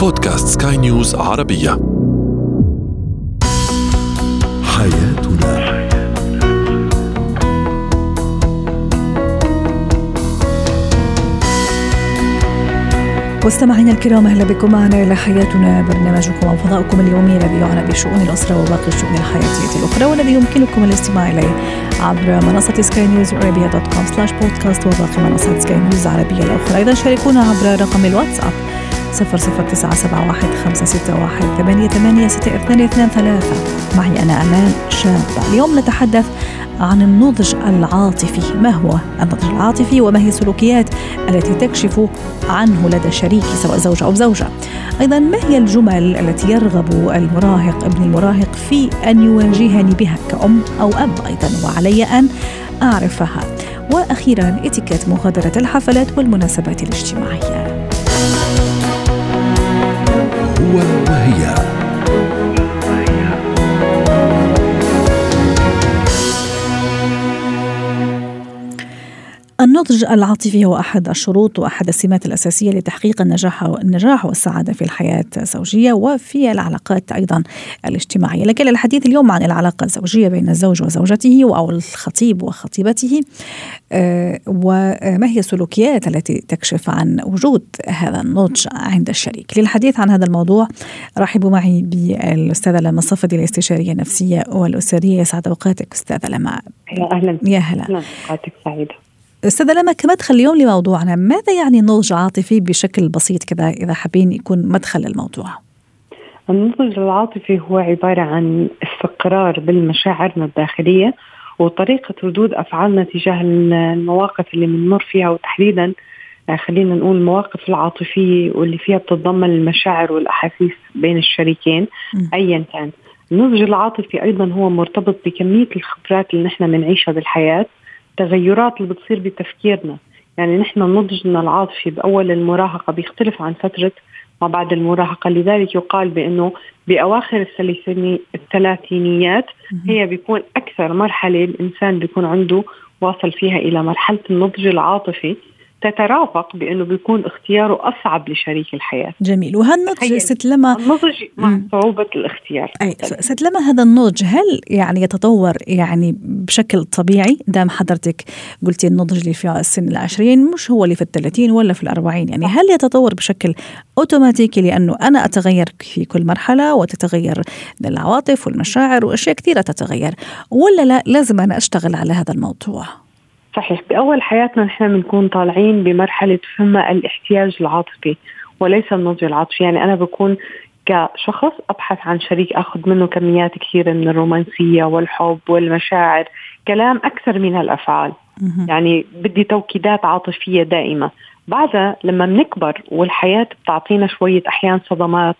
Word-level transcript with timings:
بودكاست 0.00 0.62
سكاي 0.62 0.76
نيوز 0.76 1.14
عربية. 1.14 1.70
حياتنا. 4.62 5.80
مستمعينا 13.44 13.92
الكرام 13.92 14.26
أهلا 14.26 14.44
بكم. 14.44 14.72
معنا 14.72 15.02
إلى 15.02 15.14
حياتنا 15.14 15.82
برنامجكم 15.82 16.46
وفضاؤكم 16.46 17.00
اليومي 17.00 17.36
الذي 17.36 17.54
يعنى 17.54 17.86
بشؤون 17.86 18.20
الأسرة 18.20 18.62
وباقي 18.62 18.88
الشؤون 18.88 19.14
الحياتية 19.14 19.78
الأخرى 19.78 20.04
والذي 20.04 20.34
يمكنكم 20.34 20.84
الاستماع 20.84 21.30
إليه 21.30 21.56
عبر 22.00 22.46
منصة 22.46 22.82
سكاي 22.82 23.06
نيوز 23.06 23.34
عربية 23.34 23.66
dot 23.66 23.94
com 23.94 24.06
slash 24.06 24.32
podcast 24.32 24.86
وباقي 24.86 25.30
منصات 25.30 25.62
سكاي 25.62 25.76
نيوز 25.76 26.06
العربيه 26.06 26.42
الأخرى. 26.42 26.76
أيضا 26.76 26.94
شاركونا 26.94 27.40
عبر 27.40 27.80
رقم 27.80 28.04
الواتساب 28.04 28.52
صفر 29.12 29.36
صفر 29.36 29.62
تسعة 29.70 29.94
سبعة 29.94 30.28
واحد 30.28 30.48
خمسة 30.64 30.84
ستة 30.84 31.22
واحد 31.22 31.44
ثمانية 31.58 31.88
ثمانية 31.88 32.28
ستة 32.28 32.56
اثنان 32.56 32.80
اثنان 32.80 33.08
ثلاثة. 33.08 33.54
معي 33.96 34.22
أنا 34.22 34.42
أمان 34.42 34.72
شابة. 34.88 35.48
اليوم 35.50 35.78
نتحدث 35.78 36.26
عن 36.80 37.02
النضج 37.02 37.54
العاطفي. 37.54 38.54
ما 38.58 38.70
هو 38.70 38.98
النضج 39.22 39.44
العاطفي 39.44 40.00
وما 40.00 40.18
هي 40.18 40.28
السلوكيات 40.28 40.94
التي 41.28 41.54
تكشف 41.54 42.00
عنه 42.48 42.88
لدى 42.88 43.10
شريكي 43.10 43.56
سواء 43.62 43.78
زوج 43.78 44.02
أو 44.02 44.14
زوجة؟ 44.14 44.46
أيضا 45.00 45.18
ما 45.18 45.38
هي 45.48 45.58
الجمل 45.58 46.16
التي 46.16 46.52
يرغب 46.52 47.10
المراهق 47.10 47.84
ابن 47.84 48.02
المراهق 48.02 48.54
في 48.70 48.90
أن 49.06 49.22
يواجهني 49.22 49.94
بها 49.94 50.16
كأم 50.30 50.62
أو 50.80 50.88
أب؟ 50.88 51.10
أيضا 51.26 51.50
وعلي 51.64 52.04
أن 52.04 52.28
أعرفها. 52.82 53.40
وأخيرا 53.92 54.60
اتيكيت 54.64 55.08
مغادرة 55.08 55.52
الحفلات 55.56 56.18
والمناسبات 56.18 56.82
الاجتماعية. 56.82 57.69
وهي 60.74 61.69
النضج 69.80 70.04
العاطفي 70.04 70.64
هو 70.64 70.76
أحد 70.76 71.08
الشروط 71.08 71.58
وأحد 71.58 71.88
السمات 71.88 72.26
الأساسية 72.26 72.70
لتحقيق 72.70 73.20
النجاح 73.20 73.62
النجاح 73.62 74.26
والسعادة 74.26 74.72
في 74.72 74.82
الحياة 74.82 75.24
الزوجية 75.36 75.92
وفي 75.92 76.50
العلاقات 76.52 77.12
أيضا 77.12 77.42
الاجتماعية، 77.86 78.44
لكن 78.44 78.68
الحديث 78.68 79.06
اليوم 79.06 79.30
عن 79.30 79.42
العلاقة 79.42 79.84
الزوجية 79.84 80.28
بين 80.28 80.48
الزوج 80.48 80.82
وزوجته 80.82 81.56
أو 81.56 81.70
الخطيب 81.70 82.42
وخطيبته 82.42 83.20
آه، 83.92 84.40
وما 84.46 85.26
هي 85.26 85.38
السلوكيات 85.38 86.08
التي 86.08 86.44
تكشف 86.48 86.90
عن 86.90 87.20
وجود 87.24 87.64
هذا 87.88 88.20
النضج 88.20 88.66
عند 88.72 89.08
الشريك. 89.08 89.58
للحديث 89.58 90.00
عن 90.00 90.10
هذا 90.10 90.24
الموضوع 90.24 90.68
رحبوا 91.18 91.50
معي 91.50 91.82
بالأستاذة 91.82 92.80
لما 92.80 92.98
الصفدي 92.98 93.36
الاستشارية 93.36 93.92
النفسية 93.92 94.44
والأسرية 94.48 95.20
يسعد 95.20 95.48
أوقاتك 95.48 95.92
أستاذة 95.92 96.28
لما. 96.28 96.60
يا 96.92 97.08
أهلا 97.12 97.38
يا 97.42 97.58
هلا. 97.58 97.84
أوقاتك 97.84 98.52
سعيدة. 98.64 99.09
أستاذة 99.44 99.80
لما 99.80 99.92
كمدخل 99.92 100.34
اليوم 100.34 100.56
لموضوعنا 100.56 101.16
ماذا 101.16 101.52
يعني 101.52 101.80
نضج 101.80 102.12
عاطفي 102.12 102.60
بشكل 102.60 103.08
بسيط 103.08 103.44
كذا 103.44 103.68
إذا 103.68 103.94
حابين 103.94 104.32
يكون 104.32 104.68
مدخل 104.68 105.00
للموضوع 105.00 105.46
النضج 106.50 106.98
العاطفي 106.98 107.60
هو 107.60 107.78
عبارة 107.78 108.20
عن 108.20 108.68
استقرار 108.82 109.60
بالمشاعرنا 109.60 110.44
الداخلية 110.44 111.14
وطريقة 111.58 112.14
ردود 112.24 112.54
أفعالنا 112.54 113.04
تجاه 113.04 113.40
المواقف 113.40 114.54
اللي 114.54 114.66
بنمر 114.66 115.06
فيها 115.10 115.30
وتحديدا 115.30 115.92
خلينا 116.66 116.94
نقول 116.94 117.16
المواقف 117.16 117.68
العاطفية 117.68 118.52
واللي 118.52 118.78
فيها 118.78 118.98
بتتضمن 118.98 119.50
المشاعر 119.50 120.12
والأحاسيس 120.12 120.72
بين 120.94 121.18
الشريكين 121.18 121.86
أيا 122.34 122.64
كان. 122.72 122.90
النضج 123.32 123.62
العاطفي 123.62 124.22
أيضا 124.22 124.44
هو 124.44 124.70
مرتبط 124.70 125.16
بكمية 125.26 125.68
الخبرات 125.76 126.34
اللي 126.34 126.44
نحن 126.44 126.70
بنعيشها 126.70 127.12
بالحياة 127.12 127.66
التغيرات 128.20 128.80
اللي 128.80 128.94
بتصير 128.94 129.18
بتفكيرنا. 129.18 129.96
يعني 130.38 130.58
نحن 130.58 130.80
نضجنا 130.82 131.40
العاطفي 131.40 131.90
بأول 131.90 132.30
المراهقة 132.30 132.92
بيختلف 132.92 133.42
عن 133.42 133.52
فترة 133.52 133.92
ما 134.42 134.48
بعد 134.48 134.72
المراهقة. 134.72 135.30
لذلك 135.30 135.74
يقال 135.74 136.08
بأنه 136.08 136.52
بأواخر 136.88 137.46
الثلاثينيات 138.34 139.46
هي 139.88 140.06
بيكون 140.06 140.42
أكثر 140.56 140.92
مرحلة 140.92 141.44
الإنسان 141.44 141.98
بيكون 141.98 142.24
عنده 142.24 142.64
واصل 143.00 143.32
فيها 143.32 143.56
إلى 143.56 143.82
مرحلة 143.82 144.18
النضج 144.30 144.66
العاطفي. 144.66 145.36
تترافق 145.82 146.56
بأنه 146.56 146.84
بيكون 146.84 147.24
اختياره 147.24 147.78
أصعب 147.80 148.28
لشريك 148.28 148.74
الحياة. 148.74 149.14
جميل. 149.20 149.56
وهالنضج 149.56 150.16
ست 150.16 150.44
لما 150.44 150.76
النضج 150.78 151.24
مع 151.36 151.60
صعوبة 151.72 152.06
الاختيار. 152.16 152.72
أي 152.82 152.96
ست 153.02 153.42
لما 153.42 153.60
هذا 153.60 153.82
النضج. 153.82 154.24
هل 154.24 154.60
يعني 154.68 155.02
يتطور 155.02 155.52
يعني 155.66 156.16
بشكل 156.22 156.84
طبيعي؟ 156.84 157.38
دام 157.48 157.70
حضرتك 157.70 158.24
قلتي 158.66 158.86
النضج 158.86 159.18
اللي 159.18 159.34
في 159.34 159.50
السن 159.50 159.88
العشرين 159.88 160.50
مش 160.50 160.70
هو 160.70 160.84
اللي 160.84 160.94
في 160.94 161.02
الثلاثين 161.02 161.50
ولا 161.50 161.72
في 161.72 161.82
الأربعين. 161.82 162.28
يعني 162.28 162.46
هل 162.46 162.70
يتطور 162.70 163.14
بشكل 163.14 163.54
أوتوماتيكي 163.98 164.62
لأنه 164.62 164.96
أنا 165.02 165.24
أتغير 165.24 165.66
في 165.80 166.04
كل 166.04 166.26
مرحلة 166.26 166.74
وتتغير 166.74 167.42
العواطف 167.84 168.46
والمشاعر 168.46 169.06
وأشياء 169.06 169.36
كثيرة 169.36 169.60
تتغير 169.60 170.14
ولا 170.50 170.82
لا 170.84 171.02
لازم 171.06 171.40
أنا 171.40 171.56
أشتغل 171.56 171.94
على 171.94 172.12
هذا 172.12 172.34
الموضوع؟ 172.34 172.84
صحيح. 173.56 173.80
بأول 173.90 174.22
حياتنا 174.22 174.64
نحن 174.64 174.88
بنكون 174.88 175.28
طالعين 175.28 175.84
بمرحلة 175.84 176.38
فما 176.56 176.90
الاحتياج 176.90 177.56
العاطفي 177.60 178.16
وليس 178.60 178.92
النضج 178.92 179.24
العاطفي. 179.24 179.64
يعني 179.64 179.84
أنا 179.84 179.94
بكون 179.94 180.36
كشخص 180.86 181.52
أبحث 181.70 181.98
عن 182.06 182.20
شريك 182.20 182.52
أخذ 182.52 182.88
منه 182.88 183.06
كميات 183.06 183.58
كثيرة 183.58 183.92
من 183.92 184.08
الرومانسية 184.08 184.84
والحب 184.84 185.38
والمشاعر 185.48 186.24
كلام 186.68 187.00
أكثر 187.04 187.38
من 187.38 187.60
الأفعال 187.60 188.12
يعني 188.68 189.06
بدي 189.14 189.44
توكيدات 189.44 190.04
عاطفية 190.04 190.62
دائمة. 190.62 191.10
بعدها 191.48 191.96
لما 192.04 192.26
بنكبر 192.26 192.82
والحياة 192.88 193.46
بتعطينا 193.62 194.06
شوية 194.06 194.42
أحيان 194.48 194.80
صدمات 194.86 195.36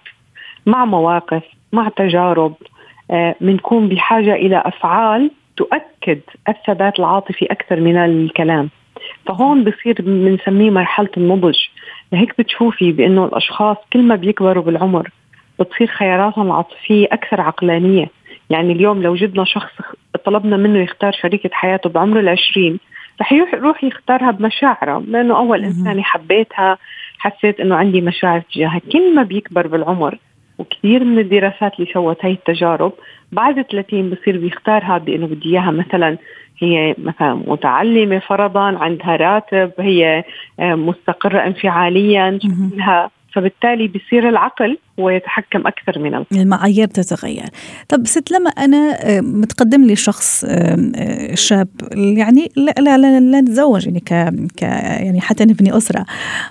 مع 0.67 0.85
مواقف 0.85 1.43
مع 1.73 1.89
تجارب 1.89 2.55
بنكون 3.41 3.85
آه 3.85 3.89
بحاجة 3.89 4.35
إلى 4.35 4.63
أفعال 4.67 5.31
تؤكد 5.61 6.21
الثبات 6.49 6.99
العاطفي 6.99 7.47
أكثر 7.47 7.81
من 7.81 7.97
الكلام. 7.97 8.71
فهون 9.27 9.65
بصير 9.65 9.97
بنسميه 10.01 10.71
مرحلة 10.71 11.09
النضج. 11.17 11.59
لهيك 12.13 12.35
بتشوفي 12.39 12.93
بأنه 12.93 13.25
الأشخاص 13.25 13.77
كل 13.93 14.03
ما 14.03 14.15
بيكبروا 14.15 14.65
بالعمر 14.65 15.11
بتصير 15.59 15.87
خياراتهم 15.87 16.47
العاطفية 16.47 17.07
أكثر 17.13 17.41
عقلانية. 17.41 18.07
يعني 18.51 18.73
اليوم 18.73 19.03
لو 19.03 19.15
جبنا 19.15 19.45
شخص 19.45 19.73
طلبنا 20.25 20.57
منه 20.57 20.79
يختار 20.79 21.13
شريكة 21.13 21.51
حياته 21.53 21.91
بعمر 21.91 22.21
العشرين 22.21 22.79
رح 23.21 23.33
يروح 23.33 23.85
يختارها 23.85 24.31
بمشاعره 24.31 25.03
لأنه 25.09 25.37
أول 25.37 25.65
إنسانة 25.65 26.03
حبيتها 26.03 26.79
حسيت 27.19 27.61
أنه 27.61 27.75
عندي 27.75 28.01
مشاعر 28.01 28.41
تجاهها. 28.41 28.81
كل 28.93 29.15
ما 29.15 29.23
بيكبر 29.23 29.67
بالعمر 29.67 30.19
وكثير 30.59 31.05
من 31.05 31.19
الدراسات 31.19 31.81
اللي 31.81 31.93
سوت 31.93 32.25
هاي 32.25 32.33
التجارب 32.33 32.93
بعد 33.33 33.63
30 33.63 34.11
بصير 34.11 34.39
بيختارها 34.39 34.99
بانه 34.99 35.27
بدي 35.27 35.49
إياها 35.49 35.71
مثلا 35.71 36.19
هي 36.59 36.95
مثلا 36.99 37.35
متعلمة 37.35 38.19
فرضا 38.19 38.79
عندها 38.79 39.17
راتب 39.17 39.73
هي 39.79 40.25
مستقرة 40.61 41.39
انفعاليا 41.47 42.39
لها 42.77 43.11
فبالتالي 43.35 43.89
بصير 43.89 44.29
العقل 44.29 44.79
هو 45.01 45.11
يتحكم 45.11 45.67
أكثر 45.67 45.99
من 45.99 46.15
القلب. 46.15 46.41
المعايير 46.41 46.87
تتغير. 46.87 47.45
طب 47.89 48.07
ست 48.07 48.31
لما 48.31 48.51
أنا 48.51 48.99
متقدم 49.21 49.85
لي 49.85 49.97
شخص 49.97 50.47
شاب 51.35 51.69
يعني 51.95 52.53
لا 52.57 52.75
لا 52.79 52.99
لا, 52.99 53.21
لا 53.21 53.41
نتزوج 53.41 53.87
يعني 53.87 54.01
ك, 54.01 54.13
ك 54.57 54.63
يعني 54.63 55.21
حتى 55.21 55.45
نبني 55.45 55.77
أسرة 55.77 56.07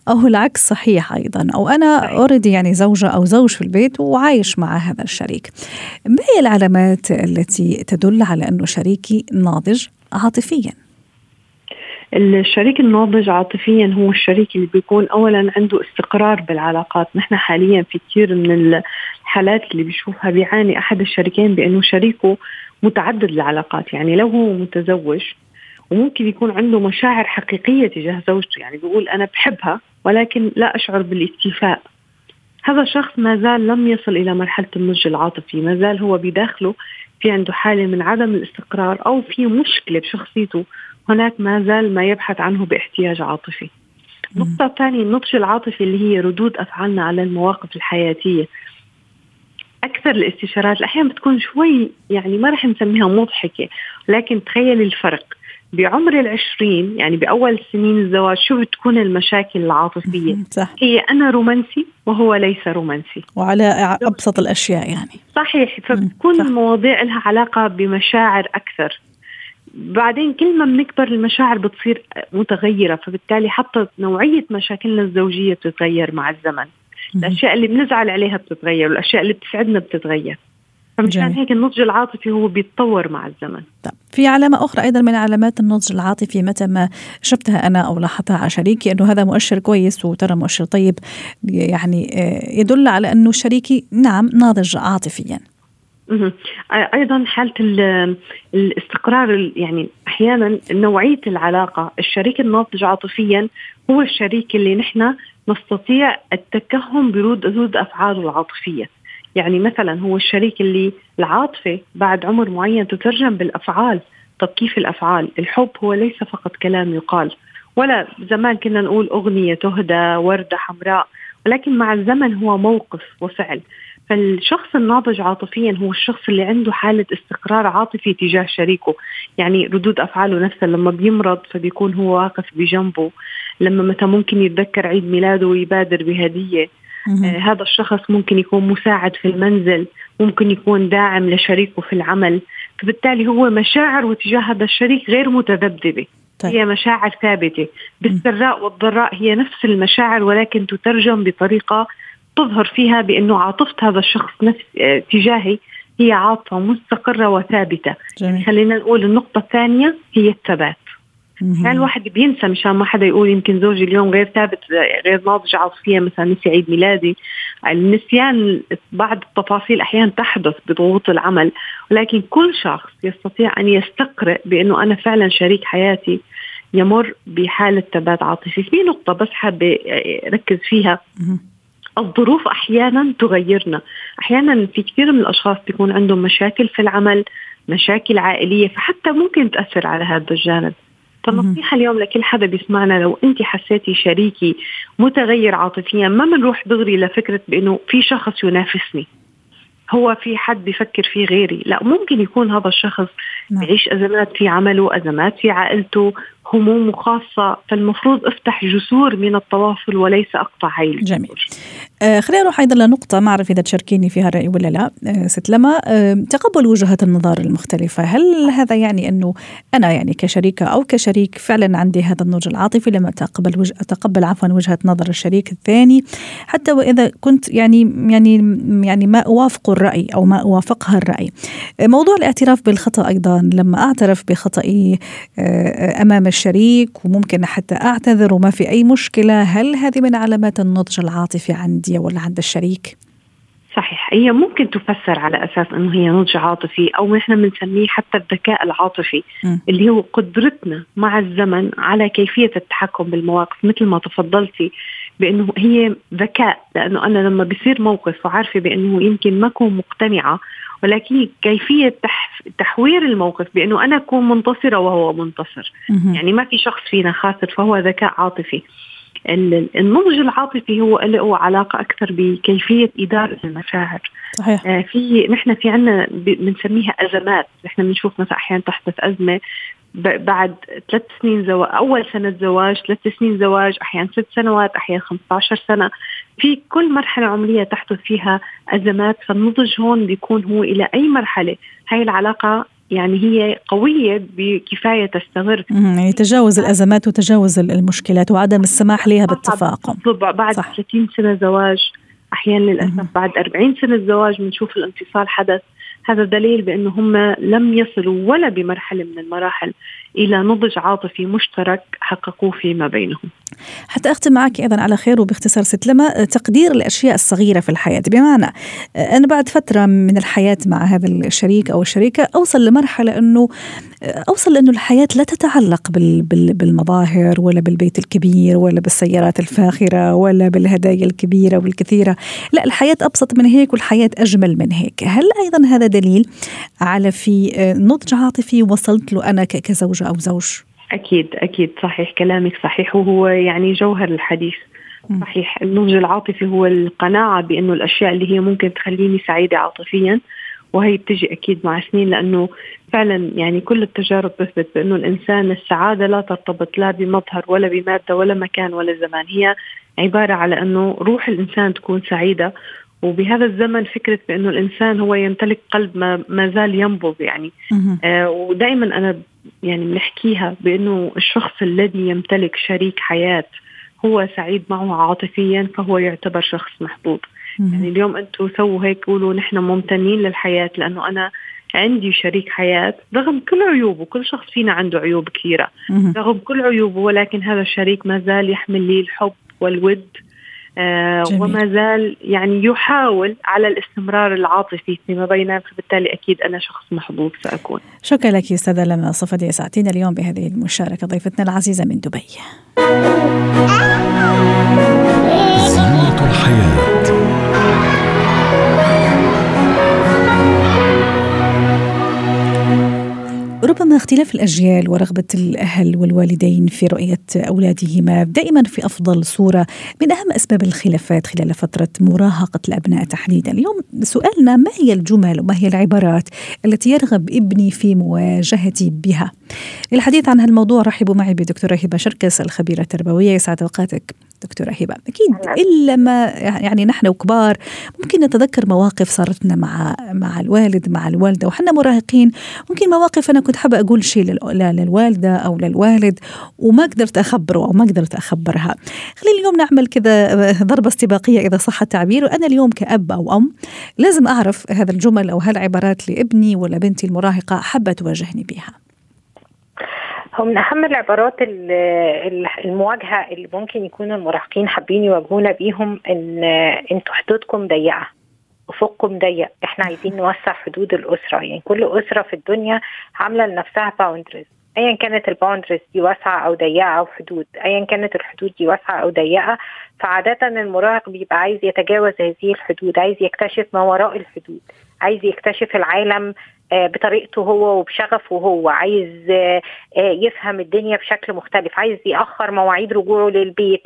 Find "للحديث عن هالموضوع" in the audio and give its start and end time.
429.92-430.82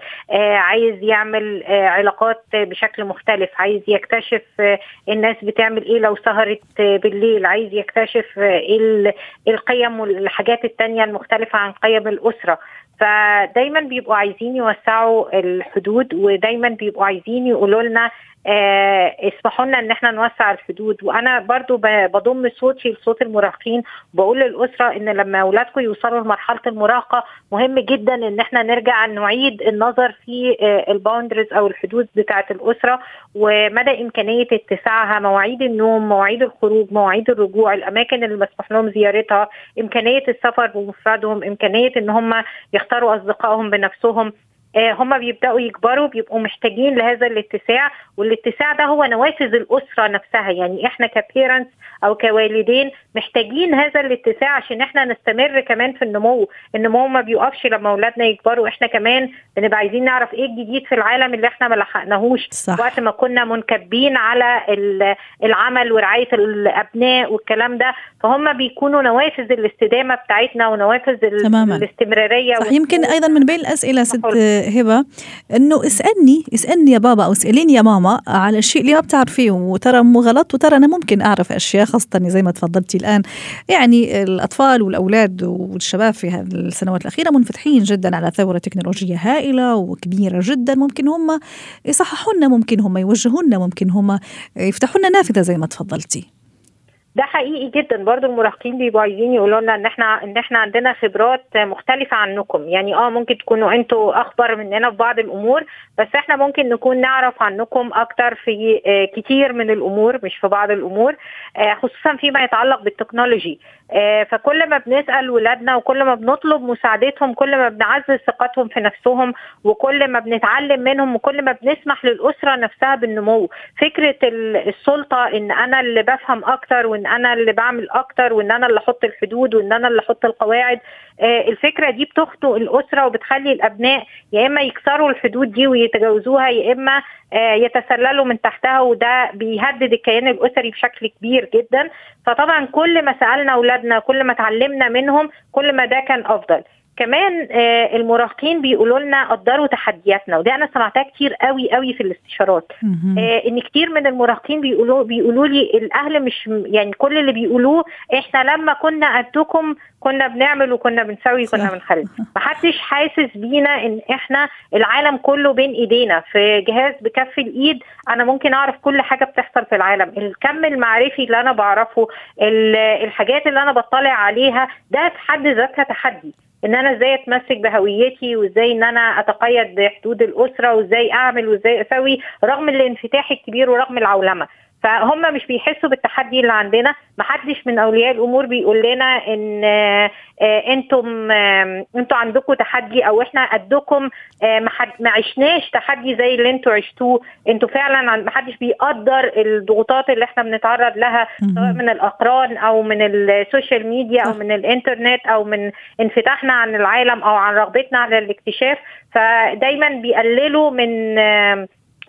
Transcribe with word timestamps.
عايز 0.55 1.03
يعمل 1.03 1.63
علاقات 1.67 2.43
بشكل 2.53 3.05
مختلف. 3.05 3.49
عايز 3.57 3.81
يكتشف 3.87 4.41
الناس 5.09 5.35
بتعمل 5.43 5.85
إيه 5.85 5.99
لو 5.99 6.15
سهرت 6.15 6.61
بالليل. 6.77 7.45
عايز 7.45 7.73
يكتشف 7.73 8.39
القيم 9.47 9.99
والحاجات 9.99 10.65
التانية 10.65 11.03
المختلفة 11.03 11.59
عن 11.59 11.71
قيم 11.71 12.07
الأسرة. 12.07 12.59
فدايما 12.99 13.79
بيبقوا 13.79 14.15
عايزين 14.15 14.55
يوسعوا 14.55 15.39
الحدود 15.39 16.13
ودايما 16.13 16.69
بيبقوا 16.69 17.05
عايزين 17.05 17.47
يقولوا 17.47 17.81
لنا 17.83 18.05
آه 18.05 18.11
اسمحوا 18.47 19.65
لنا 19.65 19.79
ان 19.79 19.91
إحنا 19.91 20.11
نوسع 20.11 20.51
الحدود. 20.51 20.97
وأنا 21.03 21.39
برضو 21.39 21.77
بضم 21.83 22.49
صوتي 22.49 22.89
لصوت 22.89 23.21
المراهقين. 23.21 23.83
بقول 24.13 24.39
للأسرة 24.39 24.95
إن 24.95 25.09
لما 25.09 25.41
أولادكم 25.41 25.79
يوصلوا 25.81 26.19
لمرحلة 26.19 26.59
المراهقة 26.67 27.23
مهم 27.51 27.79
جدا 27.79 28.13
إن 28.15 28.39
إحنا 28.39 28.63
نرجع 28.63 29.05
نعيد 29.05 29.61
النظر 29.61 30.11
في 30.25 30.57
آه 30.61 30.91
ال 30.91 30.97
boundaries 30.97 31.53
أو 31.53 31.67
الحدود 31.67 32.07
بتاعة 32.15 32.45
الأسرة. 32.51 32.99
ومدى 33.35 34.01
إمكانية 34.01 34.47
اتساعها 34.51 35.19
مواعيد 35.19 35.61
النوم 35.61 36.09
مواعيد 36.09 36.43
الخروج 36.43 36.87
مواعيد 36.91 37.29
الرجوع 37.29 37.73
الأماكن 37.73 38.23
اللي 38.23 38.35
مسموح 38.35 38.71
لهم 38.71 38.89
زيارتها 38.89 39.49
إمكانية 39.79 40.23
السفر 40.27 40.67
بمفردهم 40.67 41.43
إمكانية 41.43 41.91
إن 41.97 42.09
هم 42.09 42.43
يختاروا 42.73 43.15
أصدقائهم 43.15 43.69
بنفسهم. 43.69 44.27
آه، 44.27 44.52
هم 44.77 45.17
بيبدأوا 45.17 45.59
يكبروا 45.59 46.07
بيبقوا 46.07 46.39
محتاجين 46.39 46.95
لهذا 46.95 47.27
الاتساع 47.27 47.91
والاتساع 48.17 48.73
ده 48.73 48.83
هو 48.85 49.03
نوافذ 49.03 49.55
الأسرة 49.55 50.07
نفسها. 50.07 50.51
يعني 50.51 50.87
إحنا 50.87 51.07
ك 51.07 51.15
parents 51.15 51.71
أو 52.03 52.15
كوالدين 52.15 52.91
محتاجين 53.15 53.73
هذا 53.73 53.99
الاتساع 53.99 54.49
عشان 54.49 54.81
إحنا 54.81 55.05
نستمر 55.05 55.59
كمان 55.59 55.93
في 55.93 56.01
النمو. 56.05 56.49
النمو 56.75 57.07
ما 57.07 57.21
بيوقفش 57.21 57.65
لما 57.65 57.89
أولادنا 57.89 58.25
يكبروا. 58.25 58.67
إحنا 58.67 58.87
كمان 58.87 59.29
بنبقى 59.57 59.77
عايزين 59.77 60.03
نعرف 60.05 60.33
إيه 60.33 60.45
الجديد 60.45 60.85
في 60.85 60.95
العالم 60.95 61.33
اللي 61.33 61.47
إحنا 61.47 61.67
ما 61.67 61.75
لحقناهوش. 61.75 62.49
وقت 62.79 62.99
ما 62.99 63.11
كنا 63.11 63.45
منكبين 63.45 64.17
على 64.17 64.61
العمل 65.43 65.91
ورعاية 65.91 66.27
الأبناء 66.33 67.33
والكلام 67.33 67.77
ده 67.77 67.93
فهم 68.23 68.53
بيكونوا 68.53 69.01
نوافذ 69.01 69.51
الاستدامة 69.51 70.15
بتاعتنا 70.15 70.67
ونوافذ 70.67 71.17
تماما. 71.43 71.75
الاستمرارية 71.75 72.55
صح. 72.55 72.71
يمكن 72.71 73.05
أيضا 73.05 73.27
من 73.27 73.45
بين 73.45 73.59
الأسئلة 73.59 74.03
ست 74.03 74.25
هبة 74.69 75.05
إنه 75.55 75.85
اسألني 75.85 76.43
اسألني 76.53 76.91
يا 76.91 76.97
بابا 76.97 77.25
أو 77.25 77.31
اسأليني 77.31 77.73
يا 77.73 77.81
ماما 77.81 78.21
على 78.27 78.57
الشيء 78.57 78.81
اللي 78.81 78.93
ما 78.93 78.99
بتعرفيه. 78.99 79.51
وترى 79.51 80.03
مو 80.03 80.21
غلط 80.21 80.53
وترى 80.53 80.77
أنا 80.77 80.87
ممكن 80.87 81.21
أعرف 81.21 81.51
أشياء 81.51 81.85
خاصة 81.85 82.21
زي 82.27 82.41
ما 82.41 82.51
تفضلتي 82.51 82.97
الآن 82.97 83.21
يعني 83.69 84.23
الأطفال 84.23 84.81
والأولاد 84.81 85.43
والشباب 85.43 86.13
في 86.13 86.45
السنوات 86.53 87.01
الأخيرة 87.01 87.31
منفتحين 87.31 87.83
جدا 87.83 88.15
على 88.15 88.31
ثورة 88.35 88.57
تكنولوجية 88.57 89.15
هائلة 89.21 89.75
وكبيرة 89.75 90.39
جدا. 90.43 90.75
ممكن 90.75 91.07
هم 91.07 91.39
يصححوا 91.85 92.33
لنا 92.33 92.47
ممكن 92.47 92.79
هم 92.79 92.97
يوجهوا 92.97 93.43
لنا 93.43 93.57
ممكن 93.57 93.89
هم 93.89 94.19
يفتحوا 94.57 94.99
لنا 94.99 95.09
نافذة 95.09 95.41
زي 95.41 95.57
ما 95.57 95.67
تفضلتي. 95.67 96.42
ده 97.15 97.23
حقيقي 97.23 97.81
جدا. 97.81 98.03
برضو 98.03 98.27
المراهقين 98.27 98.77
بيبقوا 98.77 99.01
عايزين 99.01 99.33
يقولوا 99.33 99.61
لنا 99.61 99.75
إن 99.75 99.85
إحنا 99.85 100.23
إن 100.23 100.37
إحنا 100.37 100.59
عندنا 100.59 100.93
خبرات 100.93 101.45
مختلفة 101.57 102.17
عنكم. 102.17 102.67
يعني 102.69 102.95
آه 102.95 103.09
ممكن 103.09 103.37
تكونوا 103.37 103.71
أنتوا 103.73 104.21
أخبر 104.21 104.55
مننا 104.55 104.89
في 104.89 104.95
بعض 104.95 105.19
الأمور 105.19 105.63
بس 105.97 106.07
إحنا 106.15 106.35
ممكن 106.35 106.69
نكون 106.69 107.01
نعرف 107.01 107.43
عنكم 107.43 107.89
أكتر 107.93 108.35
في 108.35 108.81
آه، 108.85 109.05
كتير 109.21 109.53
من 109.53 109.69
الأمور 109.69 110.19
مش 110.23 110.35
في 110.37 110.47
بعض 110.47 110.71
الأمور 110.71 111.15
آه، 111.57 111.73
خصوصا 111.73 112.15
فيما 112.15 112.43
يتعلق 112.43 112.81
بالتكنولوجي. 112.81 113.59
فكل 114.31 114.69
ما 114.69 114.77
بنسأل 114.77 115.29
ولادنا 115.29 115.75
وكل 115.75 116.03
ما 116.03 116.15
بنطلب 116.15 116.61
مساعدتهم 116.61 117.33
كل 117.33 117.57
ما 117.57 117.69
بنعزز 117.69 118.19
ثقتهم 118.27 118.67
في 118.67 118.79
نفسهم 118.79 119.33
وكل 119.63 120.07
ما 120.07 120.19
بنتعلم 120.19 120.79
منهم 120.79 121.15
وكل 121.15 121.41
ما 121.41 121.51
بنسمح 121.51 122.05
للأسرة 122.05 122.55
نفسها 122.55 122.95
بالنمو. 122.95 123.49
فكرة 123.81 124.15
السلطة 124.67 125.27
إن 125.27 125.51
أنا 125.51 125.79
اللي 125.79 126.03
بفهم 126.03 126.43
أكتر 126.45 126.87
وإن 126.87 127.07
أنا 127.07 127.33
اللي 127.33 127.51
بعمل 127.51 127.89
أكتر 127.89 128.33
وإن 128.33 128.51
أنا 128.51 128.67
اللي 128.67 128.79
أحط 128.79 129.03
الحدود 129.03 129.55
وإن 129.55 129.73
أنا 129.73 129.87
اللي 129.87 129.99
أحط 130.01 130.25
القواعد 130.25 130.79
آه، 131.19 131.41
الفكرة 131.47 131.89
دي 131.91 132.05
بتخطئ 132.05 132.57
الأسرة 132.57 133.05
وبتخلي 133.05 133.51
الأبناء 133.51 134.05
يا 134.33 134.47
إما 134.47 134.61
يكسروا 134.61 135.09
الحدود 135.09 135.51
دي 135.51 135.67
ويتجاوزوها 135.67 136.49
يا 136.49 136.73
إما 136.73 137.01
آه، 137.33 137.53
يتسللوا 137.53 138.25
من 138.25 138.41
تحتها 138.41 138.81
وده 138.81 139.29
بيهدد 139.33 139.93
الكيان 139.93 140.27
الأسري 140.27 140.69
بشكل 140.71 141.07
كبير 141.07 141.49
جدا. 141.53 141.89
فطبعا 142.25 142.65
كل 142.65 143.05
ما 143.05 143.15
سألنا 143.19 143.53
أولادنا 143.53 143.99
كل 143.99 144.23
ما 144.23 144.33
اتعلمنا 144.33 144.89
منهم 144.89 145.29
كل 145.51 145.75
ما 145.75 145.85
ده 145.85 145.99
كان 146.07 146.25
أفضل. 146.25 146.63
كمان 146.97 147.47
آه، 147.51 147.95
المراهقين 147.95 148.61
بيقولوا 148.61 148.99
لنا 148.99 149.23
قدروا 149.31 149.67
تحدياتنا 149.67 150.37
وده 150.37 150.55
أنا 150.55 150.69
سمعتها 150.73 151.03
كتير 151.03 151.33
قوي 151.33 151.71
قوي 151.71 151.93
في 151.93 152.03
الاستشارات. 152.03 152.71
آه، 153.17 153.47
إن 153.47 153.59
كتير 153.59 153.89
من 153.89 154.07
المراهقين 154.07 154.61
بيقولوا 154.61 155.03
بيقولوا 155.03 155.47
لي 155.47 155.61
الأهل 155.73 156.23
مش 156.23 156.49
يعني 156.65 156.91
كل 156.91 157.17
اللي 157.17 157.31
بيقولوه 157.31 157.85
إحنا 158.13 158.43
لما 158.43 158.73
كنا 158.73 159.17
قدكم 159.17 159.75
كنا 159.99 160.27
بنعمل 160.27 160.73
وكنا 160.73 161.03
بنسوي 161.03 161.45
كنا 161.47 161.71
بنخلي. 161.71 162.03
محدش 162.35 162.79
حاسس 162.79 163.29
بينا 163.35 163.85
إن 163.85 164.01
إحنا 164.11 164.49
العالم 164.73 165.17
كله 165.17 165.53
بين 165.53 165.71
إيدينا. 165.71 166.23
في 166.31 166.61
جهاز 166.61 166.93
بكف 167.01 167.39
الإيد 167.39 167.83
أنا 168.09 168.23
ممكن 168.23 168.53
أعرف 168.53 168.75
كل 168.81 169.01
حاجة 169.01 169.25
بتحصل 169.25 169.65
في 169.65 169.75
العالم. 169.75 170.13
الكم 170.17 170.65
المعرفي 170.65 171.23
اللي 171.23 171.39
أنا 171.39 171.51
بعرفه 171.51 172.07
الحاجات 173.03 173.47
اللي 173.47 173.61
أنا 173.61 173.71
بطلع 173.71 174.13
عليها 174.13 174.67
ده 174.91 175.09
في 175.09 175.19
حد 175.19 175.47
ذاتها 175.47 175.83
تحدي. 175.83 176.33
إن 176.65 176.75
أنا 176.75 176.95
إزاي 176.95 177.13
أتمسك 177.13 177.57
بهويتي 177.57 178.35
وإزاي 178.35 178.71
إن 178.71 178.83
أنا 178.83 179.19
أتقيد 179.19 179.75
بحدود 179.75 180.21
الأسرة 180.21 180.73
وإزاي 180.73 181.13
أعمل 181.13 181.47
وإزاي 181.47 181.81
أسوي 181.81 182.19
رغم 182.43 182.69
الانفتاح 182.69 183.31
الكبير 183.31 183.69
ورغم 183.69 183.97
العولمة. 183.97 184.47
فهم 184.83 185.33
مش 185.33 185.45
بيحسوا 185.45 185.89
بالتحدي 185.89 186.39
اللي 186.39 186.53
عندنا. 186.53 186.95
محدش 187.17 187.67
من 187.67 187.79
أولياء 187.79 188.11
الأمور 188.11 188.45
بيقول 188.45 188.81
لنا 188.81 189.27
إن 189.27 189.61
آه، 189.63 190.73
أنتم 190.73 191.31
آه، 191.31 191.85
أنتم 191.95 192.15
عندكم 192.15 192.53
تحدي 192.53 193.07
أو 193.07 193.21
إحنا 193.21 193.45
قدكم 193.53 194.09
آه، 194.43 194.59
ما 194.99 195.09
عشناش 195.09 195.69
تحدي 195.69 196.15
زي 196.15 196.35
اللي 196.35 196.49
أنتم 196.49 196.71
عشتوه. 196.71 197.21
أنتم 197.49 197.67
فعلا 197.67 198.15
ما 198.15 198.31
حدش 198.31 198.57
بيقدر 198.57 199.31
الضغوطات 199.37 200.09
اللي 200.09 200.25
إحنا 200.25 200.43
بنتعرض 200.43 200.97
لها 200.97 201.27
سواء 201.55 201.73
من 201.73 201.89
الأقران 201.89 202.57
أو 202.57 202.81
من 202.81 203.01
ال 203.01 203.14
social 203.14 203.87
media 203.87 204.23
أو 204.23 204.33
من 204.33 204.51
الإنترنت 204.51 205.25
أو 205.27 205.43
من 205.43 205.71
انفتاحنا 205.99 206.53
عن 206.53 206.75
العالم 206.75 207.23
أو 207.23 207.35
عن 207.35 207.53
رغبتنا 207.53 207.99
على 207.99 208.17
الاكتشاف. 208.17 208.77
فدايما 209.13 209.89
بيقللوا 209.89 210.69
من 210.69 211.19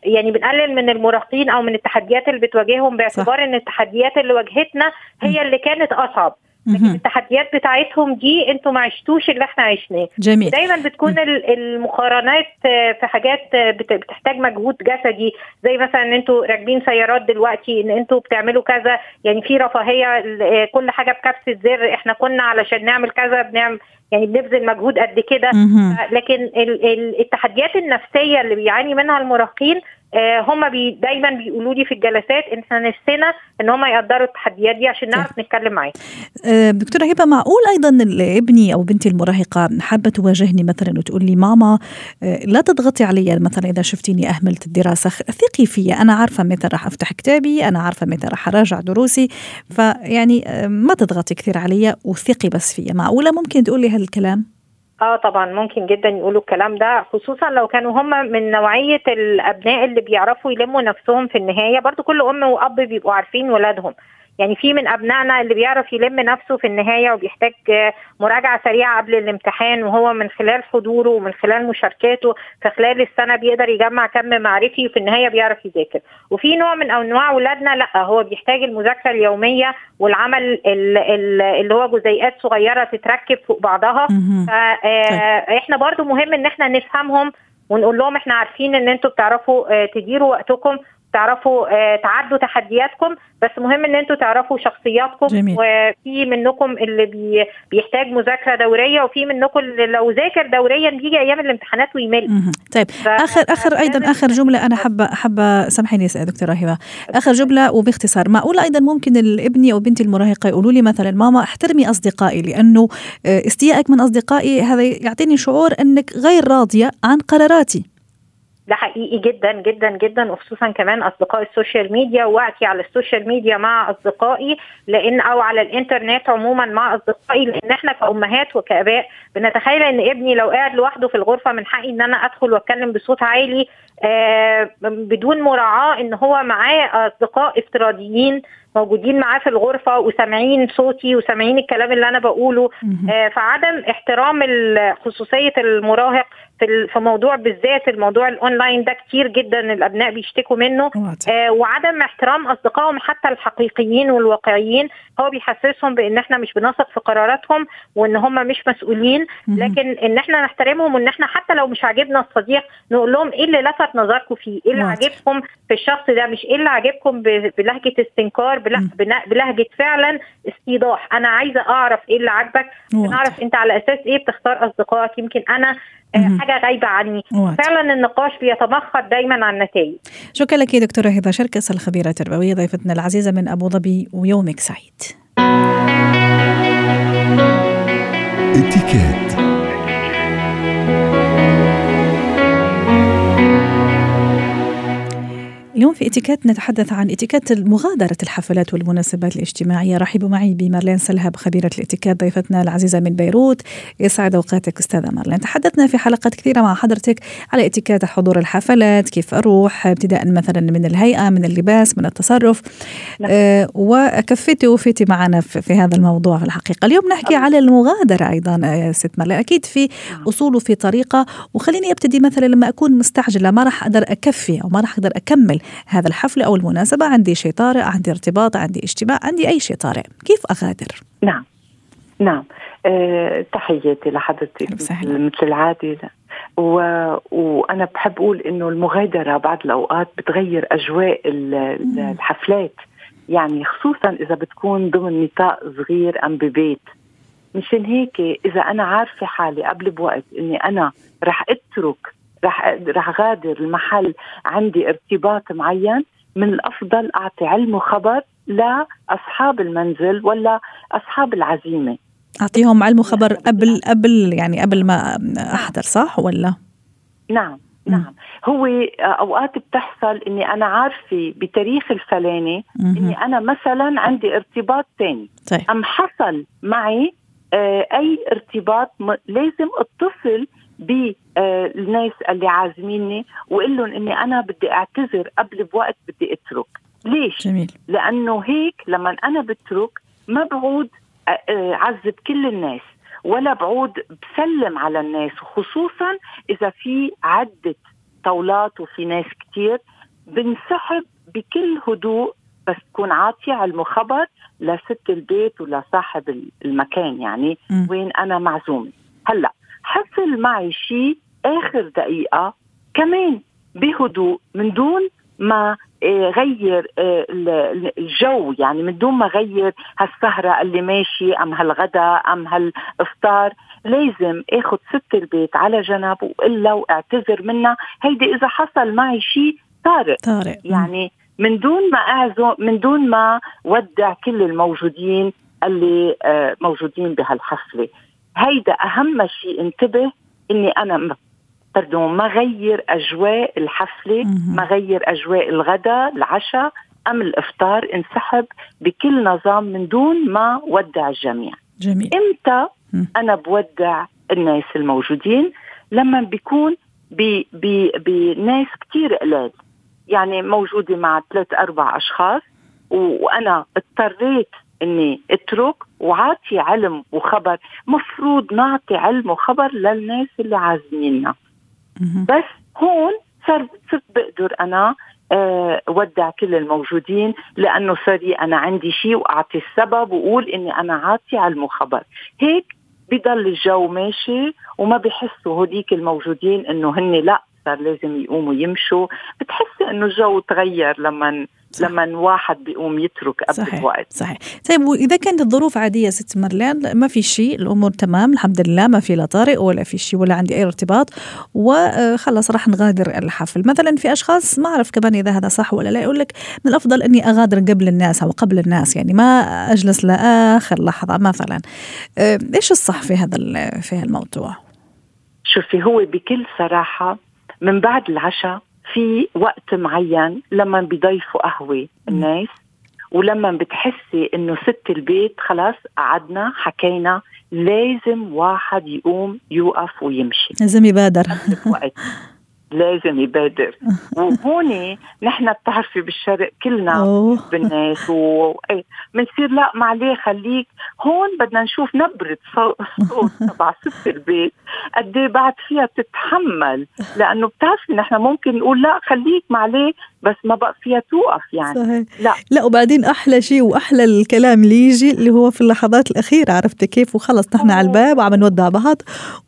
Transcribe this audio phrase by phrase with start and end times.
[0.04, 3.42] يعني بنقلل من المراهقين أو من التحديات اللي بتواجههم باعتبار صح.
[3.42, 4.92] إن التحديات اللي واجهتنا
[5.22, 10.08] هي اللي كانت أصعب لكن التحديات بتاعتهم دي أنتوا ما عشتوش اللي إحنا عشناه.
[10.18, 10.50] جميل.
[10.50, 12.46] دايما بتكون المقارنات
[13.00, 15.32] في حاجات بتحتاج مجهود جسدي.
[15.64, 18.98] زي مثلا إن أنتوا راكبين سيارات دلوقتي إن أنتوا بتعملوا كذا.
[19.24, 20.24] يعني في رفاهية
[20.64, 21.94] كل حاجة بكبسه زر.
[21.94, 23.78] إحنا كنا علشان نعمل كذا بنعمل
[24.12, 25.50] يعني بنبذل مجهود قد كده.
[26.10, 26.50] لكن
[27.20, 29.80] التحديات النفسية اللي بيعاني منها المراهقين آه،
[30.48, 34.88] هم بي دايما بيقولوا لي في الجلسات إن إحنا نفسنا إن هم يقدروا التحديات دي
[34.88, 35.92] عشان نعرف نتكلم معاهم.
[36.46, 37.88] آه، دكتورة هبة معقول أيضا
[38.38, 41.78] ابني أو بنتي المراهقة حابة تواجهني مثلا وتقول لي ماما
[42.22, 46.86] آه، لا تضغطي علي مثلا إذا شفتيني أهملت الدراسة ثقي في أنا عارفة متى راح
[46.86, 49.28] أفتح كتابي أنا عارفة متى راح أراجع دروسي
[49.70, 54.53] فيعني ما تضغطي كثير علي وثقي بس فيا معقولة ممكن تقولي هالكلام؟
[55.04, 60.00] آه طبعا ممكن جدا يقولوا الكلام ده خصوصا لو كانوا هم من نوعية الأبناء اللي
[60.00, 61.80] بيعرفوا يلموا نفسهم في النهاية.
[61.80, 63.94] برضو كل أم وأب بيبقوا عارفين ولادهم.
[64.38, 67.52] يعني في من أبنائنا اللي بيعرف يلم نفسه في النهاية وبيحتاج
[68.20, 73.68] مراجعة سريعة قبل الامتحان وهو من خلال حضوره ومن خلال مشاركاته في خلال السنة بيقدر
[73.68, 76.00] يجمع كم معرفي وفي النهاية بيعرف يذاكر.
[76.30, 82.84] وفي نوع من أنواع اولادنا لأ هو بيحتاج المذاكرة اليومية والعمل اللي هو جزيئات صغيرة
[82.84, 84.06] تتركب فوق بعضها.
[84.46, 85.80] فاحنا طيب.
[85.80, 87.32] برضو مهم إن إحنا نفهمهم
[87.68, 90.78] ونقول لهم إحنا عارفين إن أنتوا بتعرفوا آه، تديروا وقتكم
[91.14, 95.26] تعرفوا آه، تعدوا تحدياتكم بس مهم إن أنتوا تعرفوا شخصياتكم.
[95.26, 95.56] جميل.
[95.58, 101.40] وفي منكم اللي بي بيحتاج مذاكرة دورية وفي منكم اللي لو ذاكر دوريا بيجي أيام
[101.40, 102.52] الامتحانات ويمل.
[102.74, 103.08] طيب ف...
[103.08, 106.78] آخر آخر أيضا آخر جملة أنا حابة حابة سامحيني دكتورة هبه
[107.10, 108.28] آخر جملة وباختصار.
[108.28, 112.88] معقول أيضا ممكن الابني أو بنتي المراهقة يقولوا لي مثلا ماما احترمي أصدقائي لأنه
[113.26, 117.93] آه، استيائك من أصدقائي هذا يعطيني شعور أنك غير راضية عن قراراتي.
[118.68, 122.24] ده حقيقي جدا جدا جدا وخصوصا كمان أصدقاء ال social media.
[122.24, 127.70] وقتي على ال social media مع أصدقائي لأن أو على الإنترنت عموما مع أصدقائي لأن
[127.70, 132.16] إحنا كأمهات وكآباء بنتخيل إن ابني لو قاعد لوحده في الغرفة من حقي إن أنا
[132.16, 133.68] أدخل وأتكلم بصوت عالي
[134.82, 138.42] بدون مراعاة إن هو معاه أصدقاء افتراضيين
[138.76, 142.70] موجودين معاه في الغرفة وسامعين صوتي وسامعين الكلام اللي أنا بقوله.
[143.10, 144.40] آه فعدم احترام
[145.04, 146.26] خصوصية المراهق
[146.58, 150.90] في في موضوع بالذات الموضوع الأونلاين ده كتير جدا الأبناء بيشتكوا منه.
[151.28, 154.88] آه وعدم احترام أصدقائهم حتى الحقيقيين والواقعيين.
[155.20, 159.26] هو بيحسسهم بإن إحنا مش بنثق في قراراتهم وإن هم مش مسؤولين.
[159.48, 163.60] لكن إن إحنا نحترمهم وإن إحنا حتى لو مش عاجبنا الصديق نقول لهم إيه اللي
[163.62, 167.22] لفت نظركم فيه إيه اللي عاجبكم في الشخص ده؟ مش إيه اللي عاجبكم
[167.58, 168.58] بلهجة استنكار
[169.26, 170.18] بلهجة فعلا
[170.48, 171.08] استيضاح.
[171.12, 172.66] أنا عايزة أعرف إيه اللي عاجبك.
[172.94, 175.18] نعرف أنت على أساس إيه بتختار أصدقائك.
[175.18, 175.76] يمكن أنا
[176.14, 177.22] حاجة غايبة عني.
[177.32, 177.64] واضح.
[177.64, 179.94] فعلا النقاش بيتمخض دايما عن النتائج.
[180.32, 185.02] شكرا لك دكتورة هبه شركس الخبيرة التربوية ضيفتنا العزيزة من أبو ظبي ويومك سعيد.
[188.54, 189.33] اتكات
[195.76, 199.96] اليوم في إتيكيت نتحدث عن إتيكيت مغادرة الحفلات والمناسبات الاجتماعية.
[199.96, 203.62] رحبوا معي بمارلين سلهب خبيرة الإتيكيت ضيفتنا العزيزة من بيروت.
[204.00, 205.40] يسعد أوقاتك أستاذة مارلين.
[205.40, 207.20] تحدثنا في حلقات كثيرة مع حضرتك
[207.52, 212.62] على إتيكيت حضور الحفلات كيف أروح ابتداء مثلا من الهيئة من اللباس من التصرف.
[213.20, 213.30] نعم.
[213.32, 216.86] آه وكفيتي وفيتي معنا في, هذا الموضوع في الحقيقة.
[216.86, 219.38] اليوم نحكي على المغادرة أيضا يا ست مارلين.
[219.38, 220.22] أكيد في نعم.
[220.28, 221.26] أصول وفي طريقة.
[221.54, 225.60] وخليني أبتدي مثلا لما أكون مستعجلة ما راح أقدر أكفي أو ما راح أقدر أكمل
[225.86, 227.06] هذا الحفل أو المناسبة.
[227.06, 230.02] عندي شيء طارئ عندي ارتباط عندي اجتماع عندي أي شيء طارئ.
[230.24, 231.44] كيف أغادر؟ نعم.
[232.18, 232.44] نعم.
[232.86, 234.72] أه تحياتي لحضرتك.
[234.72, 236.10] مثل العادة.
[236.56, 236.74] و...
[237.30, 242.74] وأنا بحب أقول إنه المغادرة بعض الأوقات بتغير أجواء الحفلات.
[243.28, 246.82] يعني خصوصا إذا بتكون ضمن نطاق صغير أم ببيت.
[247.54, 250.92] مشان هيك إذا أنا عارفة حالي قبل بوقت إني أنا
[251.24, 252.13] رح أترك
[252.44, 256.04] رح رح غادر المحل عندي ارتباط معين
[256.36, 260.60] من الأفضل أعطي علم وخبر لأصحاب المنزل ولا
[260.92, 261.98] أصحاب العزيمة.
[262.42, 265.18] أعطيهم علم وخبر قبل قبل يعني قبل ما
[265.54, 266.54] أحضر صح ولا؟
[267.30, 268.14] نعم نعم.
[268.44, 268.66] هو
[269.00, 275.60] أوقات بتحصل إني أنا عارفة بتاريخ الفلانة إني أنا مثلا عندي ارتباط ثاني طيب.
[275.70, 277.14] أم حصل معي
[277.54, 278.90] آه، أي ارتباط
[279.28, 280.46] لازم اتصل
[280.86, 286.66] بالناس اللي عازميني واقول لهم إني أنا بدي أعتذر قبل بوقت بدي أترك
[287.04, 287.72] ليش جميل.
[287.88, 289.90] لأنه هيك لما أنا بترك
[290.28, 290.88] ما بعود
[291.72, 292.80] عذب كل الناس
[293.24, 296.18] ولا بعود بسلم على الناس وخصوصا
[296.50, 297.74] إذا في عدة
[298.24, 299.78] طاولات وفي ناس كتير
[300.26, 302.34] بنسحب بكل هدوء
[302.66, 304.26] بس تكون عاطية على المخبر
[304.60, 307.86] لست البيت ولصاحب المكان يعني م.
[307.90, 308.90] وين أنا معزومة
[309.26, 309.52] هلأ
[309.84, 312.54] حصل معي شيء آخر دقيقة
[312.94, 313.40] كمان
[313.74, 317.26] بهدوء من دون ما آه، غير آه،
[317.98, 318.54] الجو.
[318.58, 323.52] يعني من دون ما غير هالسهرة اللي ماشي أم هالغداء أم هالإفطار.
[323.84, 327.76] لازم آخذ ست البيت على جنب وإلا وأعتذر منها.
[328.02, 330.16] هيدي إذا حصل معي شيء طارئ.
[330.16, 330.56] طارئ.
[330.64, 335.32] يعني من دون ما أعزم من دون ما ودع كل الموجودين
[335.64, 337.88] اللي آه، موجودين بهالحفلة.
[338.36, 340.12] هيدا أهم شيء انتبه
[340.50, 341.16] إني أنا
[341.74, 344.24] بردون ما غير أجواء الحفلة
[344.56, 346.72] ما غير أجواء الغداء العشاء
[347.08, 348.46] أم الإفطار انسحب
[348.80, 351.52] بكل نظام من دون ما ودع الجميع.
[351.80, 352.10] جميل.
[352.14, 352.66] إمتى
[353.16, 355.52] أنا بودع الناس الموجودين؟
[355.92, 356.76] لما بيكون
[358.06, 359.50] بناس كثير قلال
[360.08, 362.42] يعني موجودة مع ثلاث أربع أشخاص
[362.90, 364.50] وأنا اضطريت
[364.84, 367.58] إني أترك وعاطي علم وخبر.
[367.86, 371.34] مفروض نعطي علم وخبر للناس اللي عازميننا.
[372.28, 372.44] بس
[372.76, 373.12] هون
[373.46, 374.94] صرت صرت بقدر أنا
[375.32, 381.36] أه ودع كل الموجودين لأنه صار أنا عندي شيء وأعطي السبب وأقول إني أنا عاطي
[381.36, 382.02] علم وخبر.
[382.40, 382.66] هيك
[383.10, 389.06] بضل الجو ماشي وما بحسوا هديك الموجودين إنه هن لا صار لازم يقوموا يمشوا.
[389.40, 391.46] بتحسي إنه الجو تغير لما.
[391.80, 393.74] لما واحد بيقوم يترك قبل صحيح.
[393.74, 394.38] الوقت صحيح.
[394.68, 399.00] طيب وإذا كانت الظروف عادية ست مرلان ما في شيء الأمور تمام الحمد لله ما
[399.00, 401.10] في لا طارئ ولا في شيء ولا عندي أي ارتباط
[401.54, 403.62] وخلص راح نغادر الحفل.
[403.66, 406.32] مثلا في أشخاص ما أعرف كمان إذا هذا صح ولا لا يقول لك
[406.64, 409.40] من الأفضل إني أغادر قبل الناس أو قبل الناس يعني ما
[409.72, 411.60] أجلس لآخر لحظة مثلا.
[412.18, 414.56] آه، إيش الصح في هذا في هالموضوع؟
[415.44, 417.18] شوفي هو بكل صراحة
[417.60, 418.62] من بعد العشاء
[418.94, 422.48] في وقت معين لما بيضيفوا قهوة الناس
[423.12, 430.54] ولما بتحسي إنه ست البيت خلاص قعدنا حكينا لازم واحد يقوم يوقف ويمشي.
[430.60, 431.22] لازم يبادر.
[431.66, 431.92] وقت
[432.74, 433.76] لازم يبادر.
[434.16, 437.02] وهون نحن بتعرفي بالشرق كلنا.
[437.52, 438.10] بالناس
[439.14, 440.66] بنصير لا معليه خليك.
[441.00, 442.38] هون بدنا نشوف نبرة
[443.08, 444.52] صوت تبع ست البيت.
[444.96, 450.54] قد إيه بعد فيها تتحمل لأنه بتعرفي نحن ممكن نقول لا خليك معليه بس ما
[450.54, 451.74] بقى فيها توقف يعني.
[451.74, 452.20] صحيح.
[452.20, 452.34] لا.
[452.50, 457.14] لا وبعدين أحلى شيء وأحلى الكلام اللي يجي اللي هو في اللحظات الأخيرة عرفتي كيف؟
[457.14, 458.96] وخلص نحن على الباب وعم نودع بعض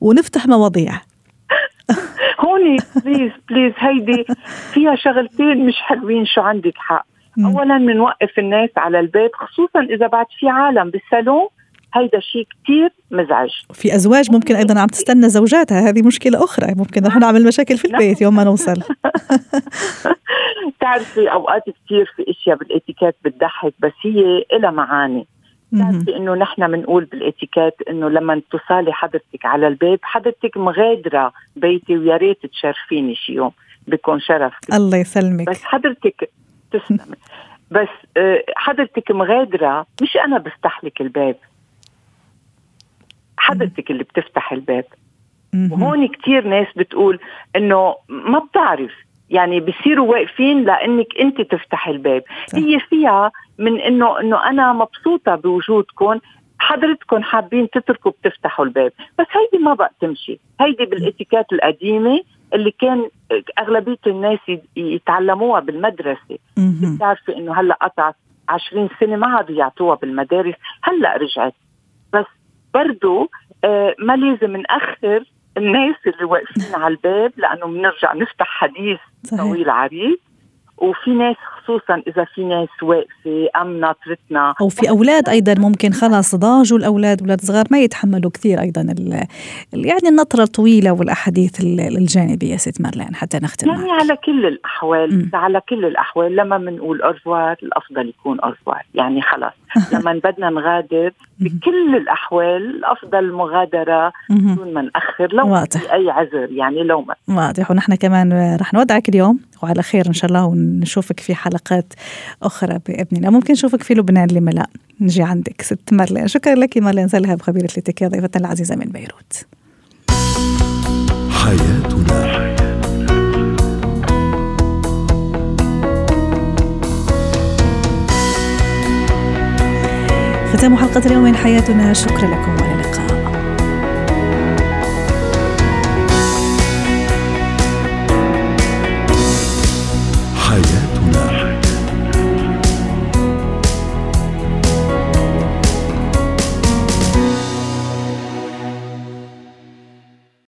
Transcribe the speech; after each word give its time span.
ونفتح 0.00 0.46
مواضيع. 0.46 0.92
هوني 2.56 2.76
please 3.04 3.32
please 3.50 3.72
هيدي 3.78 4.24
فيها 4.72 4.94
شغلتين 4.94 5.66
مش 5.66 5.74
حلوين 5.76 6.26
شو 6.26 6.40
عندك 6.40 6.74
حق. 6.76 7.06
اولا 7.44 7.78
بنوقف 7.78 8.38
الناس 8.38 8.70
على 8.76 9.00
البيت 9.00 9.30
خصوصا 9.34 9.80
إذا 9.80 10.06
بعد 10.06 10.26
في 10.38 10.48
عالم 10.48 10.90
بالصالون 10.90 11.48
هيدا 11.94 12.20
شيء 12.20 12.46
كتير 12.50 12.90
مزعج. 13.10 13.50
في 13.72 13.94
أزواج 13.94 14.32
ممكن 14.32 14.56
أيضا 14.56 14.80
عم 14.80 14.86
تستنى 14.86 15.28
زوجاتها 15.28 15.88
هذه 15.88 16.02
مشكلة 16.02 16.44
أخرى. 16.44 16.74
ممكن 16.76 17.02
نحن 17.02 17.18
نعمل 17.18 17.44
مشاكل 17.44 17.76
في 17.78 17.84
البيت 17.84 18.20
يوم 18.20 18.36
ما 18.36 18.44
نوصل. 18.44 18.74
بتعرفي 20.76 21.32
أوقات 21.32 21.62
كثير 21.62 22.12
في 22.16 22.30
إشياء 22.30 22.56
بالإتيكيت 22.56 23.14
بتضحك 23.24 23.74
بس 23.80 23.92
هي 24.02 24.44
لها 24.60 24.70
معاني. 24.70 25.26
بتعرفي 25.72 26.16
إنه 26.16 26.34
نحن 26.34 26.70
بنقول 26.70 27.04
بالاتيكيت 27.04 27.74
إنه 27.90 28.08
لما 28.08 28.42
توصلي 28.50 28.92
حضرتك 28.92 29.44
على 29.44 29.68
الباب 29.68 29.98
حضرتك 30.02 30.56
مغادرة 30.56 31.32
بيتي 31.56 31.96
ويا 31.98 32.16
ريت 32.16 32.46
تشرفيني 32.46 33.14
شي 33.14 33.32
يوم 33.32 33.52
بكون 33.86 34.20
شرف 34.20 34.52
الله 34.74 34.98
يسلمك. 34.98 35.48
بس 35.50 35.64
حضرتك 35.64 36.30
تسلمي. 36.70 37.16
بس 37.70 37.88
آه، 38.16 38.44
حضرتك 38.56 39.10
مغادرة 39.10 39.86
مش 40.02 40.16
أنا 40.16 40.38
بفتح 40.38 40.84
لك 40.84 41.00
الباب. 41.00 41.36
حضرتك 43.36 43.90
اللي 43.90 44.04
بتفتح 44.04 44.52
الباب. 44.52 44.84
وهون 45.54 46.08
كتير 46.08 46.48
ناس 46.48 46.66
بتقول 46.76 47.18
إنه 47.56 47.94
ما 48.08 48.38
بتعرف. 48.38 48.92
يعني 49.30 49.60
بصيروا 49.60 50.10
واقفين 50.10 50.64
لإنك 50.64 51.06
أنت 51.20 51.40
تفتح 51.40 51.88
الباب. 51.88 52.22
صح. 52.46 52.58
هي 52.58 52.80
فيها 52.80 53.32
من 53.58 53.80
إنه 53.80 54.20
إنه 54.20 54.48
أنا 54.50 54.72
مبسوطة 54.72 55.34
بوجودكم 55.34 56.18
حضرتكم 56.58 57.22
حابين 57.22 57.70
تتركوا 57.70 58.10
بتفتحوا 58.12 58.64
الباب. 58.64 58.92
بس 59.18 59.26
هيدي 59.30 59.64
ما 59.64 59.74
بقى 59.74 59.92
تمشي. 60.00 60.40
هيدي 60.60 60.84
بالإتيكات 60.84 61.52
القديمة 61.52 62.20
اللي 62.54 62.70
كان 62.70 63.08
أغلبية 63.58 63.98
الناس 64.06 64.38
يتعلموها 64.76 65.60
بالمدرسة. 65.60 66.38
بتعرفي 66.96 67.36
إنه 67.36 67.60
هلأ 67.60 67.74
قطعت 67.82 68.14
20 68.48 68.88
سنة 69.00 69.16
ما 69.16 69.26
عادوا 69.26 69.56
يعطوها 69.56 69.94
بالمدارس. 69.96 70.54
هلأ 70.82 71.16
رجعت. 71.16 71.54
بس 72.12 72.24
برضو 72.74 73.30
آه، 73.64 73.94
ما 73.98 74.16
لازم 74.16 74.56
نأخر 74.56 75.24
الناس 75.56 75.96
اللي 76.06 76.24
واقفين 76.24 76.74
على 76.74 76.94
الباب 76.94 77.32
لأنه 77.36 77.66
بنرجع 77.66 78.14
نفتح 78.14 78.46
حديث 78.46 78.98
صحيح. 79.24 79.42
طويل 79.42 79.70
عريض 79.70 80.16
وفي 80.78 81.10
ناس 81.10 81.36
خصوصا 81.66 82.02
إذا 82.06 82.24
في 82.34 82.44
ناس 82.44 82.68
واقفة 82.82 83.48
أم 83.56 83.80
ناطرتنا 83.80 84.54
أو 84.60 84.68
في 84.68 84.88
أولاد 84.90 85.28
أيضا 85.28 85.54
ممكن 85.58 85.92
خلاص 85.92 86.34
ضاجوا 86.34 86.78
الأولاد 86.78 87.20
أولاد 87.20 87.40
صغار 87.40 87.64
ما 87.70 87.78
يتحملوا 87.78 88.30
كثير 88.30 88.60
أيضا 88.60 88.82
يعني 89.72 90.08
النطرة 90.08 90.42
الطويلة 90.42 90.92
والأحاديث 90.92 91.60
الجانبية 91.98 92.56
ست 92.56 92.80
مارلين 92.80 93.14
حتى 93.14 93.38
نختم 93.42 93.68
يعني 93.68 93.84
معك. 93.84 94.00
على 94.00 94.16
كل 94.16 94.46
الأحوال 94.46 95.14
م. 95.14 95.36
على 95.36 95.60
كل 95.68 95.84
الأحوال 95.84 96.36
لما 96.36 96.58
بنقول 96.58 97.02
أرزوار 97.02 97.56
الأفضل 97.62 98.08
يكون 98.08 98.40
أرزوار 98.40 98.82
يعني 98.94 99.22
خلاص 99.22 99.52
لما 99.92 100.20
بدنا 100.24 100.50
نغادر 100.50 101.12
بكل 101.38 101.96
الأحوال 101.96 102.76
الافضل 102.76 103.18
المغادره 103.18 104.12
بدون 104.30 104.74
ما 104.74 104.82
نأخر 104.82 105.32
لو 105.32 105.48
واضح. 105.48 105.80
في 105.80 105.92
أي 105.92 106.10
عذر 106.10 106.48
يعني 106.50 106.82
لو 106.82 107.02
ما. 107.02 107.14
واضح. 107.28 107.70
ونحن 107.70 107.94
كمان 107.94 108.56
رح 108.56 108.74
نودعك 108.74 109.08
اليوم 109.08 109.38
وعلى 109.62 109.82
خير 109.82 110.06
إن 110.06 110.12
شاء 110.12 110.28
الله 110.28 110.44
ونشوفك 110.46 111.20
في 111.20 111.34
حلقات 111.34 111.92
أخرى 112.42 112.78
بإذن 112.86 113.16
الله. 113.16 113.30
ممكن 113.30 113.52
نشوفك 113.52 113.82
في 113.82 113.94
لبنان 113.94 114.28
لما 114.32 114.50
لا؟ 114.50 114.66
نجي 115.00 115.22
عندك. 115.22 115.62
ست 115.62 115.92
مارلين 115.92 116.28
شكرا 116.28 116.54
لك 116.54 116.78
مارلين 116.78 117.08
سلهب 117.08 117.42
خبيره 117.42 117.68
الاتيكيت 117.72 118.10
ضيفتنا 118.10 118.46
العزيزة 118.46 118.76
من 118.76 118.86
بيروت. 118.86 119.46
حياتنا. 121.30 122.75
ختام 130.56 130.76
حلقة 130.76 131.06
اليوم 131.06 131.22
من 131.22 131.36
حياتنا. 131.36 131.92
شكرا 131.92 132.26
لكم. 132.26 132.65